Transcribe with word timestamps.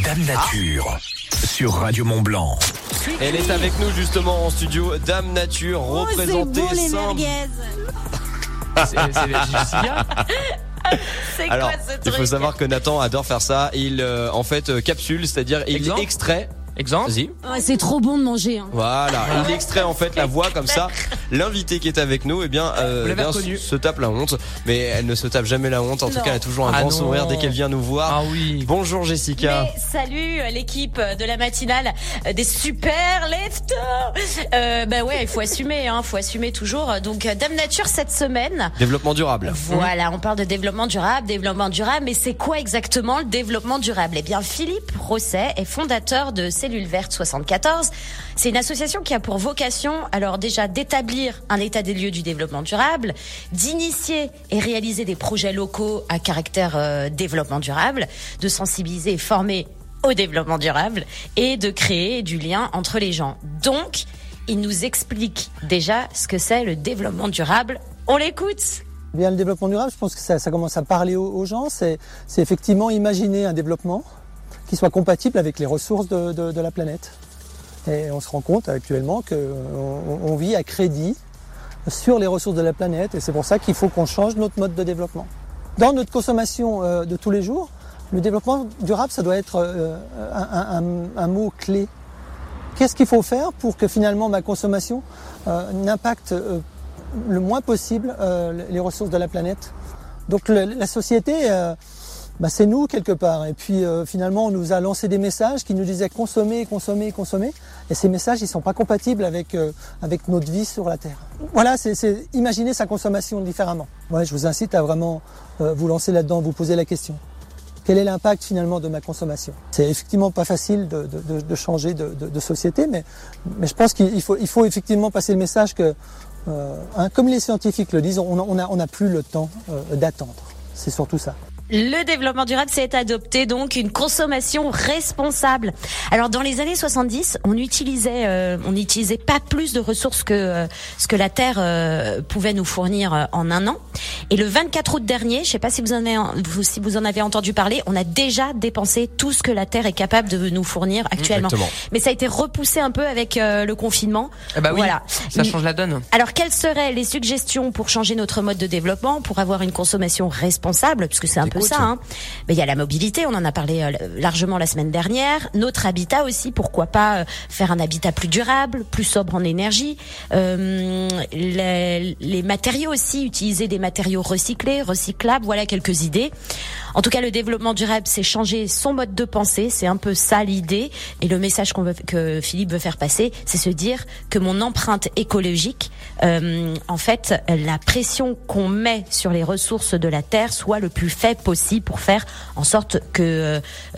Dame 0.00 0.24
Nature 0.24 0.98
sur 1.44 1.74
Radio 1.74 2.04
Mont 2.06 2.22
Blanc. 2.22 2.58
Elle 3.20 3.36
est 3.36 3.50
avec 3.50 3.78
nous 3.78 3.90
justement 3.90 4.46
en 4.46 4.50
studio, 4.50 4.96
Dame 4.96 5.34
Nature, 5.34 5.82
Oh, 5.86 6.06
c'est 6.08 6.14
représentée 6.22 6.62
bon 6.62 6.68
les 6.72 6.88
simple. 6.88 7.20
merguez 7.20 7.50
C'est 11.36 11.44
Alors, 11.50 11.70
quoi 11.70 11.78
ce 12.02 12.08
il 12.08 12.12
faut 12.12 12.24
savoir 12.26 12.56
que 12.56 12.64
Nathan 12.64 13.00
adore 13.00 13.26
faire 13.26 13.42
ça. 13.42 13.70
Il, 13.74 14.00
euh, 14.00 14.32
en 14.32 14.42
fait, 14.42 14.70
euh, 14.70 14.80
capsule, 14.80 15.28
c'est-à-dire 15.28 15.62
il 15.68 15.92
extrait. 15.98 16.48
Exemple 16.76 17.10
Vas-y. 17.10 17.30
Ouais, 17.50 17.60
C'est 17.60 17.76
trop 17.76 18.00
bon 18.00 18.16
de 18.18 18.22
manger. 18.22 18.58
hein. 18.58 18.68
Voilà, 18.72 19.24
il 19.46 19.54
extrait 19.54 19.82
en 19.82 19.94
fait 19.94 20.16
la 20.16 20.26
voix 20.26 20.48
comme 20.50 20.66
ça. 20.66 20.88
L'invité 21.30 21.78
qui 21.78 21.88
est 21.88 21.98
avec 21.98 22.24
nous, 22.24 22.42
eh 22.42 22.48
bien, 22.48 22.72
euh, 22.78 23.14
bien, 23.14 23.26
reconnu. 23.28 23.56
se 23.58 23.76
tape 23.76 23.98
la 23.98 24.10
honte, 24.10 24.34
mais 24.66 24.78
elle 24.78 25.06
ne 25.06 25.14
se 25.14 25.26
tape 25.26 25.44
jamais 25.44 25.70
la 25.70 25.82
honte. 25.82 26.02
En 26.02 26.08
tout 26.08 26.14
cas, 26.16 26.22
elle 26.26 26.32
a 26.34 26.40
toujours 26.40 26.66
un 26.68 26.72
Ah 26.74 26.80
grand 26.80 26.90
non. 26.90 26.96
sourire 26.96 27.26
dès 27.26 27.36
qu'elle 27.36 27.50
vient 27.52 27.68
nous 27.68 27.80
voir. 27.82 28.10
Ah 28.12 28.22
oui. 28.30 28.64
Bonjour 28.66 29.04
Jessica. 29.04 29.64
Mais 29.64 29.80
salut 29.80 30.40
euh, 30.40 30.50
l'équipe 30.50 30.96
de 30.98 31.24
la 31.24 31.36
matinale 31.36 31.92
euh, 32.26 32.32
des 32.32 32.44
super 32.44 33.28
lifters. 33.30 34.12
Euh, 34.54 34.86
bah 34.86 35.02
ouais, 35.04 35.18
il 35.22 35.28
faut 35.28 35.40
assumer, 35.40 35.88
hein, 35.88 36.02
faut 36.02 36.16
assumer 36.16 36.52
toujours. 36.52 36.90
Donc 37.02 37.26
euh, 37.26 37.34
Dame 37.34 37.54
Nature 37.54 37.86
cette 37.86 38.10
semaine. 38.10 38.70
Développement 38.78 39.14
durable. 39.14 39.52
Voilà, 39.68 40.10
on 40.12 40.18
parle 40.18 40.36
de 40.38 40.44
développement 40.44 40.86
durable, 40.86 41.26
développement 41.26 41.68
durable, 41.68 42.04
mais 42.06 42.14
c'est 42.14 42.34
quoi 42.34 42.58
exactement 42.58 43.18
le 43.18 43.24
développement 43.24 43.78
durable? 43.78 44.16
Eh 44.18 44.22
bien, 44.22 44.40
Philippe 44.42 44.92
Rosset 44.98 45.52
est 45.56 45.64
fondateur 45.64 46.32
de 46.32 46.50
Cellules 46.62 46.86
Vertes 46.86 47.10
74. 47.10 47.90
C'est 48.36 48.48
une 48.48 48.56
association 48.56 49.02
qui 49.02 49.14
a 49.14 49.18
pour 49.18 49.36
vocation, 49.36 49.94
alors 50.12 50.38
déjà, 50.38 50.68
d'établir 50.68 51.42
un 51.48 51.58
état 51.58 51.82
des 51.82 51.92
lieux 51.92 52.12
du 52.12 52.22
développement 52.22 52.62
durable, 52.62 53.14
d'initier 53.50 54.30
et 54.52 54.60
réaliser 54.60 55.04
des 55.04 55.16
projets 55.16 55.52
locaux 55.52 56.04
à 56.08 56.20
caractère 56.20 56.76
euh, 56.76 57.08
développement 57.08 57.58
durable, 57.58 58.06
de 58.40 58.46
sensibiliser 58.46 59.14
et 59.14 59.18
former 59.18 59.66
au 60.04 60.14
développement 60.14 60.58
durable 60.58 61.04
et 61.34 61.56
de 61.56 61.70
créer 61.70 62.22
du 62.22 62.38
lien 62.38 62.70
entre 62.74 63.00
les 63.00 63.12
gens. 63.12 63.38
Donc, 63.64 64.04
il 64.46 64.60
nous 64.60 64.84
explique 64.84 65.50
déjà 65.64 66.08
ce 66.14 66.28
que 66.28 66.38
c'est 66.38 66.62
le 66.62 66.76
développement 66.76 67.26
durable. 67.26 67.80
On 68.06 68.18
l'écoute 68.18 68.84
Bien, 69.14 69.30
le 69.30 69.36
développement 69.36 69.68
durable, 69.68 69.90
je 69.90 69.98
pense 69.98 70.14
que 70.14 70.20
ça, 70.20 70.38
commence 70.52 70.76
à 70.76 70.82
parler 70.82 71.16
aux, 71.16 71.44
gens. 71.44 71.68
C'est 71.68 71.98
effectivement 72.38 72.88
imaginer 72.88 73.46
un 73.46 73.52
développement 73.52 74.04
qui 74.72 74.76
soit 74.76 74.88
compatible 74.88 75.36
avec 75.36 75.58
les 75.58 75.66
ressources 75.66 76.08
de, 76.08 76.60
la 76.62 76.70
planète. 76.70 77.12
Et 77.90 78.10
on 78.10 78.20
se 78.20 78.30
rend 78.30 78.40
compte 78.40 78.70
actuellement 78.70 79.20
qu'on 79.20 80.18
on 80.24 80.34
vit 80.36 80.56
à 80.56 80.62
crédit 80.62 81.14
sur 81.88 82.18
les 82.18 82.26
ressources 82.26 82.56
de 82.56 82.62
la 82.62 82.72
planète. 82.72 83.14
Et 83.14 83.20
c'est 83.20 83.32
pour 83.32 83.44
ça 83.44 83.58
qu'il 83.58 83.74
faut 83.74 83.90
qu'on 83.90 84.06
change 84.06 84.34
notre 84.36 84.58
mode 84.58 84.74
de 84.74 84.82
développement. 84.82 85.26
Dans 85.76 85.92
notre 85.92 86.10
consommation 86.10 86.82
euh, 86.82 87.04
de 87.04 87.16
tous 87.16 87.30
les 87.30 87.42
jours, 87.42 87.68
le 88.14 88.22
développement 88.22 88.66
durable, 88.80 89.12
ça 89.12 89.22
doit 89.22 89.36
être 89.36 89.56
euh, 89.56 89.98
un, 90.32 90.82
un- 91.18 91.28
mot 91.28 91.52
clé. 91.58 91.86
Qu'est-ce 92.76 92.94
qu'il 92.94 93.04
faut 93.04 93.20
faire 93.20 93.52
pour 93.52 93.76
que 93.76 93.88
finalement 93.88 94.30
ma 94.30 94.40
consommation 94.40 95.02
euh, 95.48 95.70
n'impacte 95.72 96.32
euh, 96.32 96.60
le 97.28 97.40
moins 97.40 97.60
possible 97.60 98.16
euh, 98.20 98.64
les 98.70 98.80
ressources 98.80 99.10
de 99.10 99.18
la 99.18 99.28
planète? 99.28 99.74
Donc 100.30 100.48
la 100.48 100.86
société, 100.86 101.50
euh, 101.50 101.74
bah, 102.42 102.48
c'est 102.50 102.66
nous 102.66 102.86
quelque 102.86 103.12
part. 103.12 103.46
Et 103.46 103.54
puis 103.54 103.84
euh, 103.84 104.04
finalement, 104.04 104.46
on 104.46 104.50
nous 104.50 104.72
a 104.72 104.80
lancé 104.80 105.08
des 105.08 105.16
messages 105.16 105.62
qui 105.64 105.74
nous 105.74 105.84
disaient 105.84 106.10
consommer, 106.10 106.66
consommer, 106.66 107.10
consommer. 107.12 107.54
Et 107.88 107.94
ces 107.94 108.08
messages, 108.10 108.42
ils 108.42 108.48
sont 108.48 108.60
pas 108.60 108.74
compatibles 108.74 109.24
avec 109.24 109.54
euh, 109.54 109.72
avec 110.02 110.28
notre 110.28 110.50
vie 110.52 110.64
sur 110.66 110.86
la 110.88 110.98
Terre. 110.98 111.18
Voilà, 111.54 111.76
c'est 111.78 112.26
imaginer 112.34 112.74
sa 112.74 112.86
consommation 112.86 113.40
différemment. 113.40 113.86
Ouais, 114.10 114.24
je 114.26 114.32
vous 114.34 114.44
incite 114.46 114.74
à 114.74 114.82
vraiment 114.82 115.22
euh, 115.60 115.72
vous 115.72 115.88
lancer 115.88 116.12
là-dedans, 116.12 116.40
vous 116.42 116.52
poser 116.52 116.76
la 116.76 116.84
question. 116.84 117.14
Quel 117.84 117.98
est 117.98 118.04
l'impact 118.04 118.44
finalement 118.44 118.78
de 118.78 118.88
ma 118.88 119.00
consommation? 119.00 119.52
C'est 119.72 119.88
effectivement 119.90 120.30
pas 120.30 120.44
facile 120.44 120.86
de, 120.88 121.02
de- 121.06 121.18
de- 121.34 121.40
de 121.40 121.54
changer 121.56 121.94
de 121.94 122.40
société, 122.40 122.86
mais, 122.86 123.02
mais 123.58 123.66
je 123.66 123.74
pense 123.74 123.92
qu'il 123.92 124.22
faut, 124.22 124.36
il 124.36 124.46
faut 124.46 124.64
effectivement 124.64 125.10
passer 125.10 125.32
le 125.32 125.38
message 125.38 125.74
que, 125.74 125.94
euh, 126.48 126.76
hein, 126.96 127.08
comme 127.10 127.26
les 127.26 127.40
scientifiques 127.40 127.90
le 127.92 128.00
disent, 128.00 128.20
on 128.20 128.36
n'a 128.36 128.44
on 128.46 128.58
a, 128.58 128.66
on 128.70 128.78
a 128.78 128.86
plus 128.86 129.08
le 129.08 129.24
temps 129.24 129.48
euh, 129.70 129.96
d'attendre. 129.96 130.34
C'est 130.74 130.90
surtout 130.90 131.18
ça. 131.18 131.34
Le 131.72 132.04
développement 132.04 132.44
durable, 132.44 132.70
c'est 132.72 132.94
adopter 132.94 133.46
donc 133.46 133.76
une 133.76 133.90
consommation 133.90 134.70
responsable. 134.70 135.72
Alors 136.10 136.28
dans 136.28 136.42
les 136.42 136.60
années 136.60 136.76
70, 136.76 137.38
on 137.44 137.56
utilisait, 137.56 138.26
euh, 138.26 138.58
on 138.66 138.72
n'utilisait 138.72 139.16
pas 139.18 139.38
plus 139.40 139.72
de 139.72 139.80
ressources 139.80 140.22
que 140.22 140.34
euh, 140.34 140.66
ce 140.98 141.08
que 141.08 141.16
la 141.16 141.30
Terre 141.30 141.56
euh, 141.58 142.20
pouvait 142.20 142.52
nous 142.52 142.64
fournir 142.66 143.14
euh, 143.14 143.24
en 143.32 143.50
un 143.50 143.66
an. 143.66 143.78
Et 144.30 144.36
le 144.36 144.44
24 144.46 144.94
août 144.96 145.04
dernier, 145.04 145.44
je 145.44 145.50
sais 145.50 145.58
pas 145.58 145.70
si 145.70 145.80
vous 145.80 145.92
en 145.94 146.04
avez, 146.04 146.16
vous- 146.46 146.62
si 146.62 146.78
vous 146.78 146.96
en 146.98 147.04
avez 147.06 147.22
entendu 147.22 147.52
parler, 147.54 147.82
on 147.86 147.96
a 147.96 148.04
déjà 148.04 148.52
dépensé 148.54 149.08
tout 149.08 149.32
ce 149.32 149.42
que 149.42 149.50
la 149.50 149.64
Terre 149.66 149.86
est 149.86 149.92
capable 149.92 150.28
de 150.28 150.50
nous 150.50 150.64
fournir 150.64 151.06
actuellement. 151.10 151.48
Exactement. 151.48 151.70
Mais 151.92 152.00
ça 152.00 152.10
a 152.10 152.12
été 152.12 152.26
repoussé 152.26 152.80
un 152.80 152.90
peu 152.90 153.06
avec 153.06 153.36
euh, 153.38 153.64
le 153.64 153.74
confinement. 153.74 154.30
Ah 154.54 154.60
bah 154.60 154.70
oui. 154.72 154.78
Voilà. 154.80 155.02
Ça 155.30 155.42
change 155.42 155.62
la 155.64 155.72
donne. 155.72 156.00
Alors, 156.12 156.34
quelles 156.34 156.52
seraient 156.52 156.92
les 156.92 157.04
suggestions 157.04 157.72
pour 157.72 157.88
changer 157.88 158.14
notre 158.14 158.42
mode 158.42 158.58
de 158.58 158.66
développement, 158.66 159.20
pour 159.22 159.38
avoir 159.38 159.62
une 159.62 159.72
consommation 159.72 160.28
responsable, 160.28 161.08
puisque 161.08 161.28
c'est 161.28 161.40
un 161.40 161.48
peu. 161.48 161.61
Ça. 161.62 161.80
Hein. 161.80 161.98
Mais 162.48 162.54
il 162.54 162.58
y 162.58 162.62
a 162.62 162.66
la 162.66 162.76
mobilité, 162.76 163.26
on 163.26 163.34
en 163.34 163.44
a 163.44 163.52
parlé 163.52 163.82
euh, 163.82 163.92
largement 164.18 164.58
la 164.58 164.66
semaine 164.66 164.90
dernière. 164.90 165.48
Notre 165.54 165.86
habitat 165.86 166.24
aussi, 166.24 166.52
pourquoi 166.52 166.86
pas 166.86 167.18
euh, 167.18 167.24
faire 167.48 167.72
un 167.72 167.80
habitat 167.80 168.12
plus 168.12 168.28
durable, 168.28 168.84
plus 168.90 169.04
sobre 169.04 169.34
en 169.34 169.44
énergie. 169.44 169.96
Euh, 170.32 171.08
les, 171.32 172.16
les 172.20 172.42
matériaux 172.42 172.92
aussi, 172.92 173.24
utiliser 173.24 173.68
des 173.68 173.78
matériaux 173.78 174.22
recyclés, 174.22 174.82
recyclables. 174.82 175.44
Voilà 175.44 175.66
quelques 175.66 176.02
idées. 176.02 176.30
En 176.94 177.02
tout 177.02 177.10
cas, 177.10 177.20
le 177.20 177.30
développement 177.30 177.74
durable, 177.74 178.06
c'est 178.06 178.22
changer 178.22 178.68
son 178.68 178.92
mode 178.92 179.14
de 179.14 179.24
pensée. 179.24 179.70
C'est 179.70 179.86
un 179.86 179.96
peu 179.96 180.14
ça 180.14 180.44
l'idée. 180.44 180.90
Et 181.20 181.28
le 181.28 181.38
message 181.38 181.72
qu'on 181.72 181.82
veut, 181.82 181.94
que 182.06 182.40
Philippe 182.42 182.72
veut 182.72 182.78
faire 182.78 182.96
passer, 182.96 183.32
c'est 183.46 183.58
se 183.58 183.70
dire 183.70 184.04
que 184.30 184.38
mon 184.38 184.60
empreinte 184.60 185.08
écologique, 185.16 185.90
euh, 186.22 186.74
en 186.88 186.96
fait, 186.96 187.42
la 187.48 187.78
pression 187.78 188.36
qu'on 188.46 188.68
met 188.68 189.04
sur 189.10 189.30
les 189.30 189.42
ressources 189.42 189.94
de 189.94 190.08
la 190.08 190.22
terre 190.22 190.52
soit 190.52 190.78
le 190.78 190.88
plus 190.88 191.10
faible 191.10 191.40
possible 191.40 191.51
pour 191.80 192.00
faire 192.00 192.24
en 192.56 192.64
sorte 192.64 192.98
que 193.12 193.22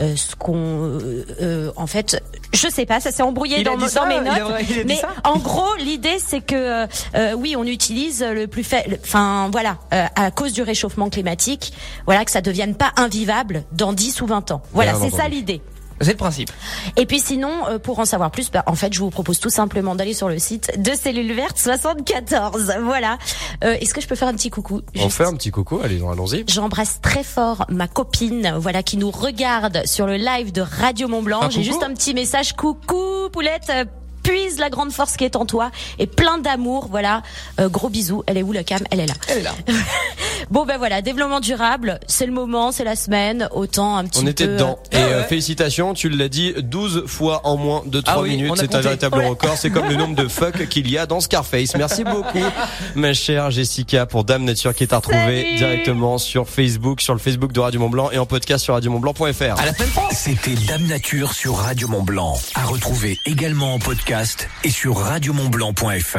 euh, 0.00 0.16
ce 0.16 0.34
qu'on, 0.36 0.54
euh, 0.56 1.24
euh, 1.42 1.72
en 1.76 1.86
fait, 1.86 2.22
je 2.52 2.68
sais 2.68 2.86
pas, 2.86 3.00
ça 3.00 3.10
s'est 3.12 3.22
embrouillé 3.22 3.58
Il 3.58 3.64
dans, 3.64 3.76
mo- 3.76 3.88
ça 3.88 4.00
dans 4.00 4.06
mes 4.06 4.14
Il 4.16 4.28
a- 4.28 4.38
notes. 4.38 4.52
il 4.68 4.80
a 4.80 4.82
dit 4.82 4.84
mais 4.86 5.02
en 5.24 5.38
gros, 5.38 5.74
l'idée 5.78 6.18
c'est 6.24 6.40
que 6.40 6.54
euh, 6.54 6.86
euh, 7.14 7.32
oui, 7.34 7.54
on 7.56 7.64
utilise 7.64 8.22
le 8.22 8.46
plus 8.46 8.64
faible. 8.64 8.98
Enfin 9.02 9.48
voilà, 9.52 9.78
euh, 9.92 10.04
à 10.16 10.30
cause 10.30 10.52
du 10.52 10.62
réchauffement 10.62 11.10
climatique, 11.10 11.72
voilà 12.06 12.24
que 12.24 12.30
ça 12.30 12.40
devienne 12.40 12.74
pas 12.74 12.92
invivable 12.96 13.64
dans 13.72 13.92
10 13.92 14.20
ou 14.22 14.26
20 14.26 14.50
ans. 14.50 14.62
Voilà, 14.72 14.94
c'est 15.00 15.10
ça 15.10 15.28
l'idée. 15.28 15.60
C'est 16.00 16.10
le 16.12 16.16
principe. 16.16 16.50
Et 16.96 17.06
puis 17.06 17.20
sinon, 17.20 17.50
euh, 17.68 17.78
pour 17.78 17.98
en 17.98 18.04
savoir 18.04 18.30
plus, 18.30 18.50
bah, 18.50 18.64
en 18.66 18.74
fait, 18.74 18.92
je 18.92 18.98
vous 19.00 19.10
propose 19.10 19.38
tout 19.40 19.50
simplement 19.50 19.94
d'aller 19.94 20.14
sur 20.14 20.28
le 20.28 20.38
site 20.38 20.72
de 20.82 20.92
Cellules 20.94 21.32
Vertes 21.32 21.58
74. 21.58 22.72
Voilà. 22.82 23.18
Euh, 23.62 23.74
Est-ce 23.80 23.94
que 23.94 24.00
je 24.00 24.06
peux 24.06 24.16
faire 24.16 24.28
un 24.28 24.34
petit 24.34 24.50
coucou 24.50 24.82
On 24.98 25.08
fait 25.08 25.24
un 25.24 25.34
petit 25.34 25.50
coucou, 25.50 25.80
allez, 25.82 25.98
allons-y. 25.98 26.44
J'embrasse 26.48 27.00
très 27.00 27.22
fort 27.24 27.64
ma 27.68 27.86
copine, 27.88 28.54
voilà, 28.58 28.82
qui 28.82 28.96
nous 28.96 29.10
regarde 29.10 29.82
sur 29.86 30.06
le 30.06 30.16
live 30.16 30.52
de 30.52 30.60
Radio 30.60 31.08
Mont 31.08 31.22
Blanc. 31.22 31.48
J'ai 31.50 31.62
juste 31.62 31.82
un 31.82 31.92
petit 31.94 32.14
message, 32.14 32.54
coucou 32.54 33.28
Poulette, 33.32 33.70
euh, 33.70 33.84
puise 34.22 34.58
la 34.58 34.70
grande 34.70 34.90
force 34.90 35.16
qui 35.16 35.24
est 35.24 35.36
en 35.36 35.46
toi 35.46 35.70
et 35.98 36.06
plein 36.06 36.38
d'amour, 36.38 36.88
voilà. 36.90 37.22
Euh, 37.60 37.68
gros 37.68 37.88
bisous. 37.90 38.22
Elle 38.26 38.38
est 38.38 38.42
où 38.42 38.52
la 38.52 38.64
cam? 38.64 38.80
Elle 38.90 39.00
est 39.00 39.06
là. 39.06 39.14
Elle 39.28 39.38
est 39.38 39.42
là. 39.42 39.54
Bon 40.54 40.64
ben 40.64 40.78
voilà, 40.78 41.02
développement 41.02 41.40
durable, 41.40 41.98
c'est 42.06 42.26
le 42.26 42.32
moment, 42.32 42.70
c'est 42.70 42.84
la 42.84 42.94
semaine, 42.94 43.48
autant 43.50 43.96
un 43.96 44.04
petit 44.04 44.20
On 44.20 44.22
peu. 44.22 44.28
était 44.28 44.46
dedans. 44.46 44.78
Et 44.92 44.96
Ah 44.96 45.00
euh, 45.00 45.20
ouais. 45.22 45.26
félicitations, 45.26 45.94
tu 45.94 46.08
l'as 46.08 46.28
dit 46.28 46.54
12 46.56 47.06
fois 47.08 47.40
en 47.42 47.56
moins 47.56 47.82
de 47.84 48.00
3 48.00 48.14
Ah 48.14 48.20
oui, 48.22 48.36
minutes. 48.36 48.52
on 48.52 48.54
C'est 48.54 48.72
un 48.76 48.80
véritable 48.80 49.18
Ouais. 49.18 49.26
record. 49.30 49.56
C'est 49.58 49.70
comme 49.70 49.88
le 49.88 49.96
nombre 49.96 50.14
de 50.14 50.28
fuck 50.28 50.68
qu'il 50.68 50.88
y 50.88 50.96
a 50.96 51.06
dans 51.06 51.18
Scarface. 51.18 51.74
Merci 51.74 52.04
beaucoup, 52.04 52.38
ma 52.94 53.14
chère 53.14 53.50
Jessica, 53.50 54.06
pour 54.06 54.22
Dame 54.22 54.44
Nature 54.44 54.76
qui 54.76 54.84
est 54.84 54.92
à 54.92 54.98
retrouver 54.98 55.42
Salut. 55.42 55.56
directement 55.56 56.18
sur 56.18 56.48
Facebook, 56.48 57.00
sur 57.00 57.14
le 57.14 57.18
Facebook 57.20 57.50
de 57.50 57.58
Radio 57.58 57.80
Mont 57.80 57.90
Blanc 57.90 58.10
et 58.12 58.18
en 58.18 58.26
podcast 58.26 58.62
sur 58.62 58.74
radiomontblanc.fr. 58.74 59.58
À 59.60 59.66
la 59.66 59.74
semaine 59.74 59.88
prochaine. 59.90 60.16
C'était 60.16 60.54
Dame 60.68 60.86
Nature 60.86 61.32
sur 61.34 61.56
Radio 61.56 61.88
Mont 61.88 62.02
Blanc. 62.04 62.38
À 62.54 62.64
retrouver 62.64 63.18
également 63.26 63.74
en 63.74 63.80
podcast 63.80 64.48
et 64.62 64.70
sur 64.70 64.98
radiomontblanc.fr. 64.98 66.18